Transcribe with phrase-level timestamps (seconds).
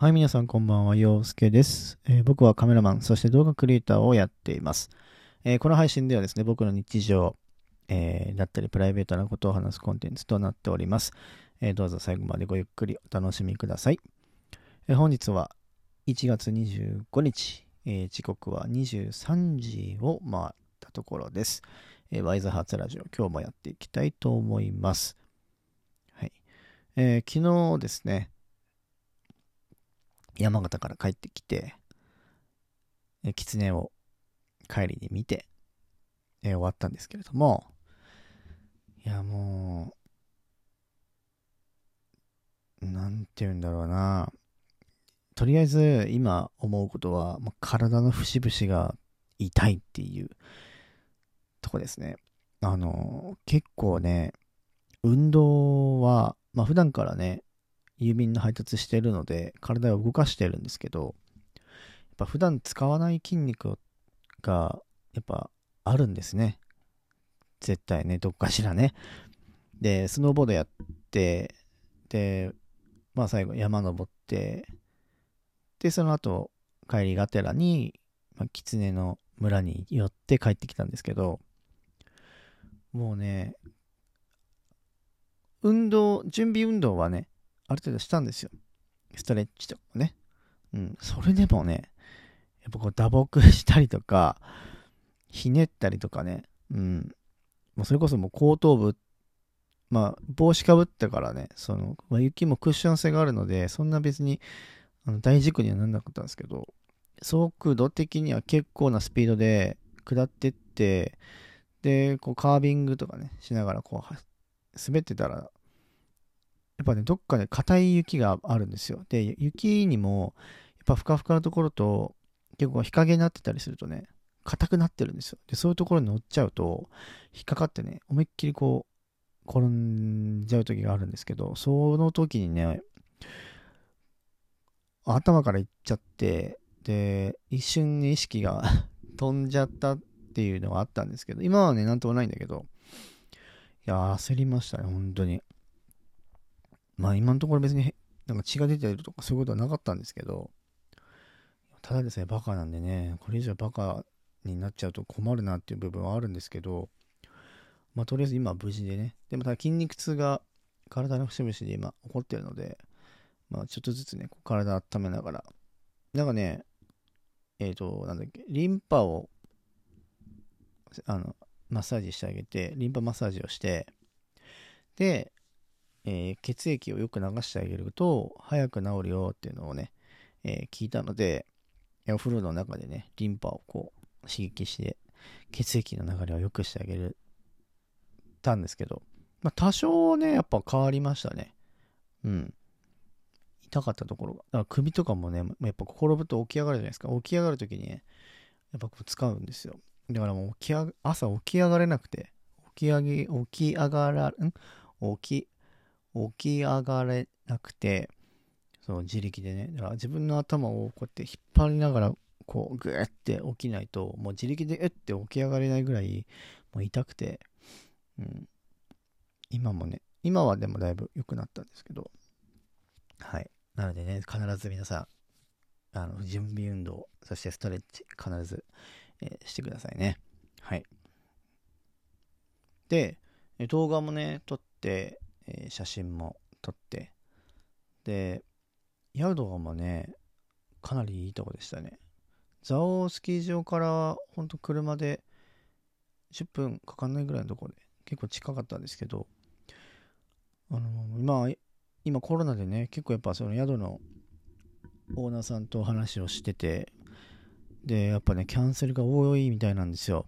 [0.00, 4.88] はい、皆さんこんばんは、陽介です、えー、僕はカメラマン、そして動画クリエイターをやっています。
[5.44, 7.36] えー、この配信ではですね、僕の日常、
[7.88, 11.12] えー、だったりプライベートなことを話すコンテンツとなっております。
[11.60, 14.00] えどうぞ最後までごゆっくりお楽しみください。
[14.88, 15.50] え本日は
[16.06, 20.48] 1月25日、え時刻は23時を回っ
[20.80, 21.60] たところです。
[22.10, 25.18] えワイズハーツラジオ、今日もやっていきたいと思います。
[26.14, 26.32] はい。
[26.96, 27.40] え昨
[27.74, 28.30] 日ですね、
[30.42, 31.74] 山形から帰ってきて、
[33.22, 33.92] え狐を
[34.68, 35.46] 帰りに見て、
[36.42, 37.66] え終わったんですけれども、
[39.04, 39.94] いやも
[42.82, 44.32] う、なんて言うんだろうな。
[45.34, 48.94] とりあえず今思うことは、ま体の節々が
[49.38, 50.30] 痛いっていう
[51.60, 52.16] とこですね。
[52.62, 54.32] あの、結構ね、
[55.02, 57.42] 運動は、まあ普段からね、
[58.00, 61.14] 郵便の配達してるので、体を動かしてるんですけど、
[61.56, 61.64] やっ
[62.16, 63.78] ぱ普段使わない筋肉
[64.42, 64.80] が、
[65.12, 65.50] やっぱ
[65.84, 66.58] あるんですね。
[67.60, 68.94] 絶対ね、どっかしらね。
[69.80, 70.68] で、スノーボードやっ
[71.10, 71.54] て、
[72.08, 72.52] で、
[73.14, 74.66] まあ最後山登って、
[75.78, 76.50] で、その後、
[76.88, 78.00] 帰りがてらに、
[78.36, 81.40] まあ、狐の村に寄って帰ってきたんですけど、
[82.92, 83.54] もうね、
[85.62, 87.28] 運動、準備運動はね、
[87.70, 88.50] ある程度したんですよ。
[89.14, 90.12] ストレッチとかね。
[90.74, 90.98] うん。
[91.00, 91.84] それでもね、
[92.62, 94.36] やっぱこう打撲したりとか、
[95.28, 96.42] ひねったりとかね。
[96.72, 97.14] うん。
[97.76, 98.96] もうそれこそもう後頭部、
[99.88, 104.40] まあ帽子かぶったからね、その、まあ、雪もクッション性があるので、そんな別に
[105.06, 106.74] あの大事故にはならなかったんですけど、
[107.22, 111.16] 速度的には結構なスピードで下ってって、
[111.82, 114.14] で、こうカービングとかね、しながらこう、
[114.76, 115.48] 滑ってたら、
[116.80, 119.04] やっぱね、どっかで硬い雪があるんですよ。
[119.10, 120.32] で、雪にも、
[120.78, 122.14] やっぱふかふかのところと、
[122.56, 124.08] 結構日陰になってたりするとね、
[124.44, 125.38] 硬くなってるんですよ。
[125.46, 126.88] で、そういうところに乗っちゃうと、
[127.34, 128.86] 引っかかってね、思いっきりこ
[129.46, 132.80] う、転んじゃう時があるんですけど、その時にね、
[135.04, 138.62] 頭からいっちゃって、で、一瞬に意識が
[139.18, 139.98] 飛んじゃったっ
[140.32, 142.64] ていうのがあったんですけど、今はね、なんともないんだけど、
[143.86, 145.42] いや、焦りましたね、本当に。
[147.00, 147.94] まあ今のところ別に
[148.26, 150.50] なんか血が出てるとかそういうことはなかったんですけど、
[151.80, 154.04] ただですね、バカなんでね、これ以上バカ
[154.44, 156.90] になっちゃうと困るなっていう部分はあるんですけど、
[157.94, 160.42] まあとりあえず今は無事でね、でもただ筋肉痛が
[160.90, 162.76] 体の節々で今起こってるので、
[163.48, 165.44] まあちょっとずつね、体温めながら、
[166.12, 166.64] なんかね、
[167.58, 169.30] えっ、ー、と、なんだっけ、リンパを、
[171.06, 171.34] あの、
[171.70, 173.86] マッサージしてあげて、リンパマッサージをして、
[174.96, 175.32] で、
[176.04, 179.92] えー、血液をよく流してあげると早く治るよっていうのをね、
[180.44, 181.46] えー、聞いたので、
[182.08, 183.92] お風呂の中でね、リンパをこ
[184.24, 184.96] う刺激して
[185.52, 187.16] 血液の流れを良くしてあげる
[188.42, 189.02] たんですけど、
[189.42, 191.54] まあ、多少ね、やっぱ変わりましたね。
[192.24, 192.54] うん。
[193.66, 194.38] 痛かったところが。
[194.38, 197.08] だから首とかもね、やっぱ転ぶと起き上がるじゃないですか。
[197.08, 198.02] 起き上がるときにね、
[198.72, 199.76] やっぱこう使うんですよ。
[200.10, 202.32] だからもう起き朝起き上がれなくて、
[202.74, 204.52] 起き上げ、起き上がら、ん？
[205.22, 205.48] 起き
[206.14, 208.10] 起き上がれなくて、
[208.80, 212.12] その自力でね、だから自分の頭をこうやって引っ張りながら、
[212.46, 216.26] こう、グーって起きないと、もう自力でえって起き上がれないぐらい、
[216.72, 217.40] もう痛くて、
[218.18, 218.48] うん。
[219.50, 222.10] 今もね、今はでもだいぶ良くなったんですけど、
[223.20, 223.50] はい。
[223.74, 225.06] なのでね、必ず皆さ
[225.94, 228.64] ん、あの、準備運動、そしてストレッチ、必ず、
[229.20, 230.18] えー、してくださいね。
[230.60, 230.84] はい。
[232.88, 233.18] で、
[233.68, 237.12] 動画もね、撮って、えー、写真も撮って、
[238.04, 238.42] で、
[239.16, 240.14] 宿もね、
[240.82, 241.98] かなりいいとこでしたね。
[242.66, 245.22] 蔵王スキー場からほんと車で
[246.32, 249.26] 10分かかんないぐらいのところで結構近かったんですけど、
[250.70, 251.48] あの、今、
[252.04, 254.00] 今コロナでね、結構やっぱその宿の
[255.16, 256.92] オーナーさんと話をしてて、
[257.84, 260.26] で、やっぱね、キャンセルが多いみたいなんですよ。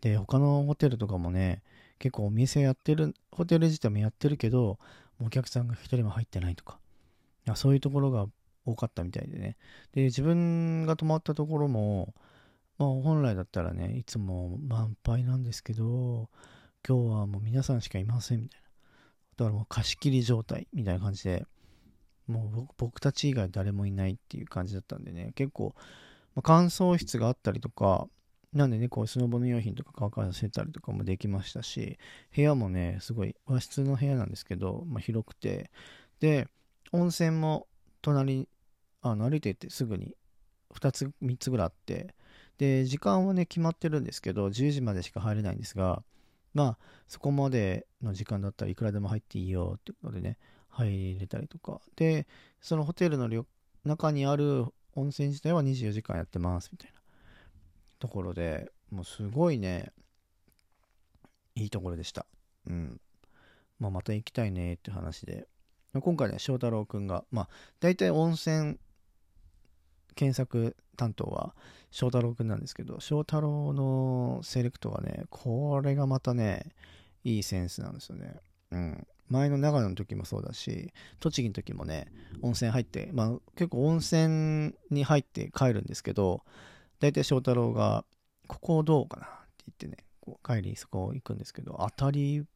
[0.00, 1.62] で、他のホテルとかもね、
[2.00, 4.78] 結構お店やってる、ホテル自体もやってるけど、
[5.22, 6.80] お客さんが一人も入ってないとか、
[7.54, 8.26] そういうところが
[8.64, 9.56] 多かったみたいでね。
[9.92, 12.14] で、自分が泊まったところも、
[12.78, 16.30] まあ本来だったらね、いつも満杯なんですけど、
[16.88, 18.66] 今日はもう皆さんしかいませんみたいな。
[19.36, 21.46] だからもう貸し切り状態みたいな感じで、
[22.26, 25.74] もう僕たち以外誰もいないっていう感じだったんでね、結構、
[26.34, 28.08] まあ、乾燥室があったりとか、
[28.52, 31.98] なんでね、こう、スノボの用品とか乾かせたりとかもできましたし、
[32.34, 35.70] 部屋もね、すごい和室の部屋なんですけど、まあ、広くて、
[36.18, 36.48] で、
[36.92, 37.68] 温泉も
[38.02, 38.48] 隣
[39.02, 40.14] あの歩いていってすぐに
[40.74, 42.14] 2つ3つぐらいあって。
[42.58, 46.02] で時間はね決まってるんですけど10時までしか入れないんですが
[46.52, 50.36] まあそこまでの時間だったらいくらでも入っていいよっていうことでね
[50.68, 51.80] 入れたりとか。
[51.96, 52.26] で
[52.60, 53.30] そのホテルの
[53.84, 56.99] 中にある温泉自体は24時間やってますみたいな。
[58.00, 59.92] ところでもうすごいね
[61.54, 62.26] いいところでした。
[62.66, 63.00] うん。
[63.78, 65.46] まあまた行きたいねって話で。
[65.92, 67.48] 今回ね翔太郎くんがまあ
[67.80, 68.78] 大体温泉
[70.14, 71.54] 検索担当は
[71.90, 76.66] 翔太郎くんなんですけど翔太郎のセレクトがねこれがまたね
[77.24, 78.36] いいセンスなんですよね。
[78.70, 79.06] うん。
[79.28, 82.08] 前の長野の時もそうだし栃木の時もね
[82.42, 86.42] 温泉入ってまあ結構温泉に入って帰るんですけど
[87.00, 88.04] 大体翔太郎が
[88.46, 92.46] 「ここどうかな?」って言ってねこう帰りそこ行くんですけど当たり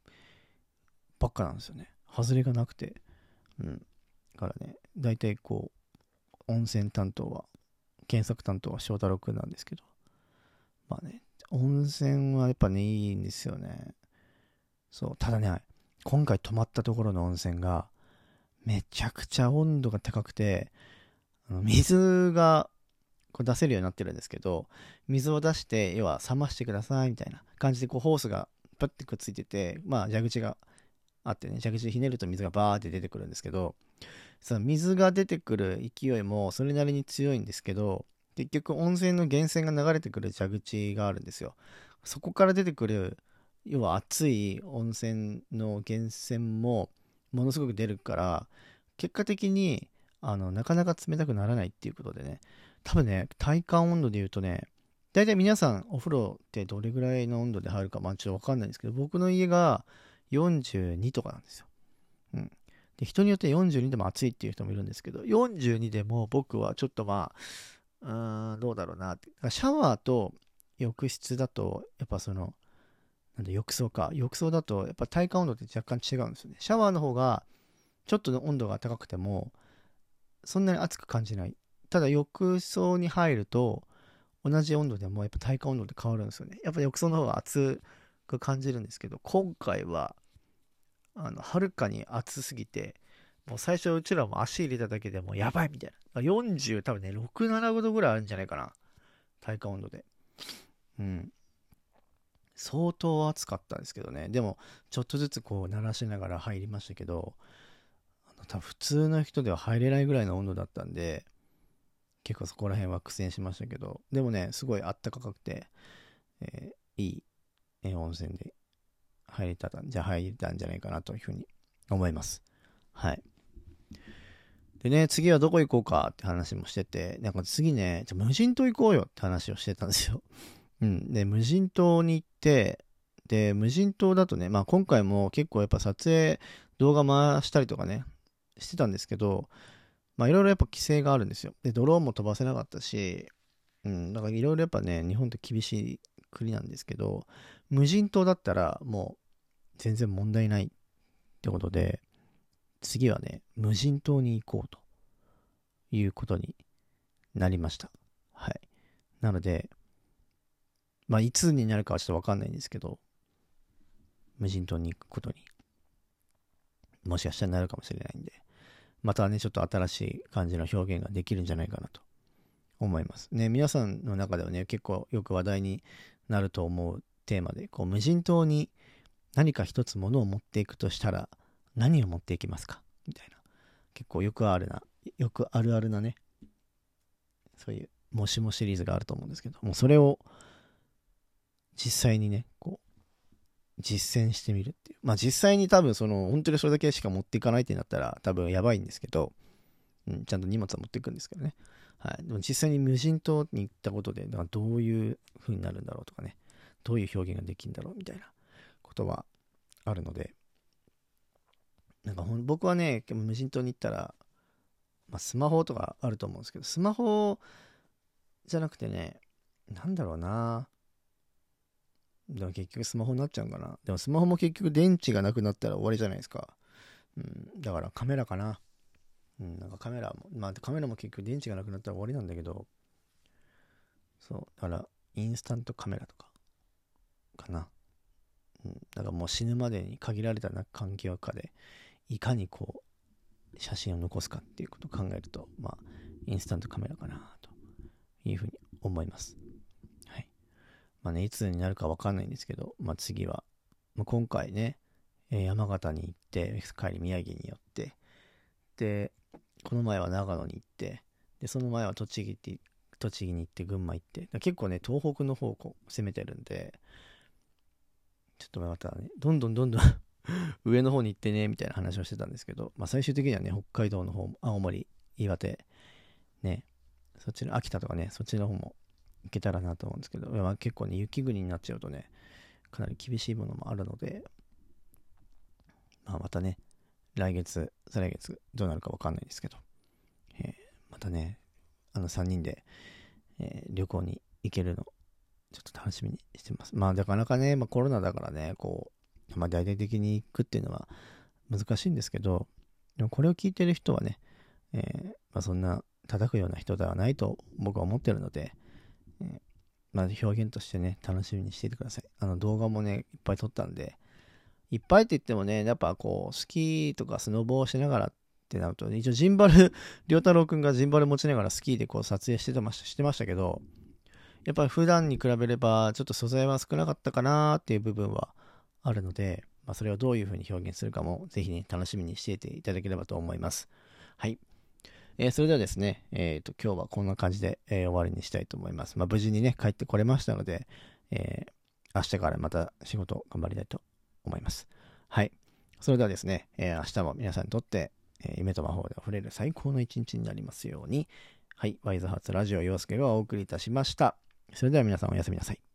[1.19, 1.91] ばっかなんですよね。
[2.15, 3.01] 外れがなくて。
[3.59, 3.79] うん。
[4.35, 5.73] だからね大体こ
[6.49, 7.45] う温泉担当は
[8.07, 9.85] 検索担当は翔太郎くんなんですけど。
[10.89, 13.95] まあね温泉はやっぱねいいんですよね。
[14.91, 15.63] そうただね
[16.05, 17.89] 今回泊まったところの温泉が
[18.65, 20.71] めちゃくちゃ温度が高くて
[21.49, 22.69] 水が
[23.35, 24.67] こう出せるようになってるんですけど
[25.09, 28.47] 水を出して要は冷ましてくださいみたいな感じでこうホースが
[28.79, 30.57] パッてくっついててまあ蛇口が
[31.25, 33.75] あってね蛇口でひねると水がバーって出てくるんですけど
[34.41, 38.05] その水が出てくる勢いもそれなりに強いんですけど
[38.37, 41.55] 結局温泉の源泉が流れてくる蛇口があるんですよ。
[42.05, 43.17] そこから出てくる
[43.65, 46.91] 要は熱い温泉の源泉も
[47.33, 48.47] ものすごく出るから
[48.97, 49.89] 結果的に
[50.21, 52.41] あのなかなか冷たくならないっていうことでね。
[52.85, 54.69] 多分ね体感温度で言うとね
[55.13, 59.85] 大体皆さんお風呂ってどれぐらいの温度で入るかまあちょっとわかんないんですけど僕の家が
[60.33, 61.67] 42とかなんですよ。
[62.35, 62.51] うん。
[62.97, 67.33] で人によって42でも暑いっていう人もいるんですけど42でも僕はちょっとま
[68.03, 69.17] あうーんどうだろうな
[69.51, 70.33] シャワーと
[70.79, 72.55] 浴室だとやっぱその
[73.37, 74.11] なんで浴槽か。
[74.13, 76.57] 浴槽だとやっぱ体感温度って若干違うんですよね。
[76.59, 77.43] シャワーの方が
[78.07, 79.53] ちょっとの温度が高くても
[80.45, 81.57] そんなに熱く感じない。
[81.95, 83.85] ただ浴槽に入ると
[84.45, 86.59] 同じ温度でもやっぱ体感温度って変わるんですよね。
[86.65, 87.81] やっぱ浴槽の方が熱
[88.27, 90.17] く感じるんですけど、今回は
[91.15, 92.97] あの、はるかに暑すぎて、
[93.47, 96.21] もう最初うちらも足入れただけでもやばいみたいな。
[96.21, 98.73] 40多分ね、6、7度ぐらいあるんじゃないかな。
[99.41, 100.05] 体感温度で。
[100.99, 101.33] うん。
[102.57, 104.29] 相当暑かったんですけどね。
[104.31, 104.59] でも、
[104.91, 107.35] ちょっとずつこう鳴らしながら入りましたけど、
[108.49, 111.25] 多分普通の人では入れないぐらいの温度だったんで、
[112.25, 115.69] 結構そこら辺は苦戦しましたけど、でもね、すごいあったかくて、
[116.41, 117.23] えー、いい、
[117.83, 118.55] え温泉で
[119.29, 121.47] 入れたじゃ入れたんじゃないかなというふうに
[121.91, 122.43] 思います。
[122.93, 123.23] はい。
[124.83, 130.23] でね、次はどこ行こうかって話もしてて、なんか次ね、じゃ無人島行こうよって話をしてたんですよ。
[130.83, 131.13] うん。
[131.13, 132.85] で、無人島に行って、
[133.27, 136.39] で、無人島だとね、まあ今回も結構やっぱ撮影、
[136.79, 138.05] 動画回したりとかね、
[138.59, 139.49] してたんですけど、
[140.17, 141.55] まあいろいろやっぱ規制があるんですよ。
[141.63, 143.29] で、ドローンも飛ばせなかったし、
[143.85, 146.01] うん、だからいろいろやっぱね、日本って厳しい
[146.31, 147.27] 国なんですけど、
[147.71, 149.19] 無人島だったらもう
[149.79, 150.69] 全然問題ないっ
[151.43, 152.01] てことで、
[152.81, 154.79] 次はね、無人島に行こうと
[155.91, 156.55] いうことに
[157.35, 157.91] なりました。
[158.33, 158.61] はい。
[159.21, 159.71] なので、
[161.09, 162.99] まあ、いつになるかはちょっとわかんないんですけど、
[164.39, 165.37] 無人島に行くことに、
[167.05, 168.44] もしかしたらなるかもしれないんで、
[169.05, 172.01] またね、ちょっと新しい感じの表現ができるんじゃないかなと
[172.81, 173.29] 思います。
[173.31, 175.85] ね、皆さんの中ではね、結構よく話題に
[176.29, 178.71] なると思うテーマで、こう、無人島に
[179.37, 181.29] 何か一つものを持っていくとしたら
[181.77, 182.83] 何を持っていきますか？
[183.07, 183.37] みたいな。
[183.93, 184.83] 結構よくあるな
[185.19, 186.17] よくあるあるなね。
[187.57, 190.19] そういうもしもシリーズがあると思うんですけどもうそれを
[191.77, 192.84] 実際にねこう
[193.79, 194.99] 実践してみるっていう。
[195.03, 199.33] まあ実際に多分その本当にそれだけしか持っていかないってなったら多分やばいんですけど、
[200.07, 201.55] うん、ちゃんと荷物は持っていくんですけどね。
[201.99, 202.25] はい。
[202.25, 206.37] でも実際に無人島に行ったことでどういう風になるんだろうとかね。
[206.85, 208.27] どういう表現ができるんだろうみたいな
[208.83, 209.25] ことは
[209.85, 210.35] あるので、
[212.05, 214.15] なんか僕はね、無人島に行ったら、
[215.09, 217.39] まあ、スマホとかあると思うんですけど、スマホ
[218.47, 219.21] じゃなくてね、
[219.73, 220.69] なんだろうな。
[222.29, 223.79] でも結局スマホになっちゃうんかな。
[223.85, 226.55] でもスマホも結局電池がなくなったら終わりじゃないですか。
[227.17, 228.61] うん、だからカメラかな。
[229.41, 232.67] うん、なんかカメラも、まあカメラも結局電池がなくなったら終わりなんだけど、
[234.21, 236.29] そう、だからインスタントカメラとか、
[237.37, 237.69] かな。
[238.65, 241.53] うん、だからもう死ぬまでに限られた環境下で
[242.09, 242.83] いかにこ
[243.55, 245.79] う写真を残すかっていうことを考えるとまあ
[246.27, 247.51] インスタントカメラかなと
[248.25, 249.37] いうふうに思います。
[251.05, 253.45] まあね、いつになるかわかんないんですけど、まあ次は、
[253.95, 254.79] まあ、今回ね、
[255.31, 257.95] えー、山形に行って、帰り宮城に寄って、
[258.79, 259.13] で、
[259.63, 261.03] この前は長野に行って、
[261.41, 262.59] で、その前は栃木って、
[262.99, 266.73] 栃木に行って群馬行って、結構ね、東北の方を攻めてるんで、
[268.39, 269.83] ちょっとまたね、どんどんどんどん
[270.65, 274.87] 上の方に行ってね、みたいな話をしてたんですけど、まあ最終的にはね、北海道の方も、青森、
[275.19, 275.67] 岩手、
[276.43, 276.65] ね、
[277.19, 278.75] そっちの秋田とかね、そっちの方も
[279.25, 282.11] 行けたらなと思うんですけど、まあ、結構ね、雪国になっちゃうとね、
[282.71, 284.23] かなり厳しいものもあるので、
[286.05, 286.59] まあまたね、
[287.15, 289.57] 来月、再来月、どうなるかわかんないですけど、
[290.39, 290.53] えー、
[290.91, 291.39] またね、
[291.93, 292.65] あの3人で、
[293.39, 294.87] えー、旅行に行けるの、
[295.53, 296.77] ちょっと楽しみにしてます。
[296.77, 298.91] まあなかなかね、まあ、コロナだからね、こ
[299.35, 300.89] う、まあ大々的に行くっていうのは
[301.51, 302.47] 難しいんですけど、
[302.97, 304.19] でもこれを聞いてる人はね、
[304.73, 308.55] えー、まあ、そんな叩くような人ではないと僕は思ってるので、
[309.95, 312.05] まあ表現としてね、楽しみにしていてください。
[312.19, 313.97] あの動画もね、いっぱい撮ったんで、
[314.71, 318.13] いっぱいって言ってもね、やっぱこう、スキーとかスノボをしながらっ
[318.49, 319.73] てなると、ね、一応ジンバル、
[320.09, 323.63] 良太郎くんがジンバル持ちながらスキーでこう撮影してましたしてましたけど、
[324.45, 328.35] やっぱり普段に比べればちょっと素材は少なかったかなっていう部分は
[328.83, 333.69] あるので、まあ、それをどういうふうに表現するかもぜひね、楽しみにしていていただければと思います。
[334.17, 334.39] はい。
[335.19, 338.99] えー、それではですね、えっ、ー、と、今日はこんな感じで、えー、終わりにしたいと思います。
[338.99, 340.67] まあ、無事にね、帰ってこれましたので、
[341.11, 341.47] え
[341.95, 343.81] 明日からまた仕事頑張りたいと
[344.25, 344.67] 思います。
[345.09, 345.31] はい。
[345.81, 347.93] それではですね、え、明日も皆さんにとって、
[348.25, 351.07] え、夢と魔法で溢れる最高の一日になりますように、
[351.57, 351.79] はい。
[351.85, 354.17] ワイズハーツラジオ陽介がお送りいたしました。
[354.53, 355.74] それでは皆さんおやすみなさい。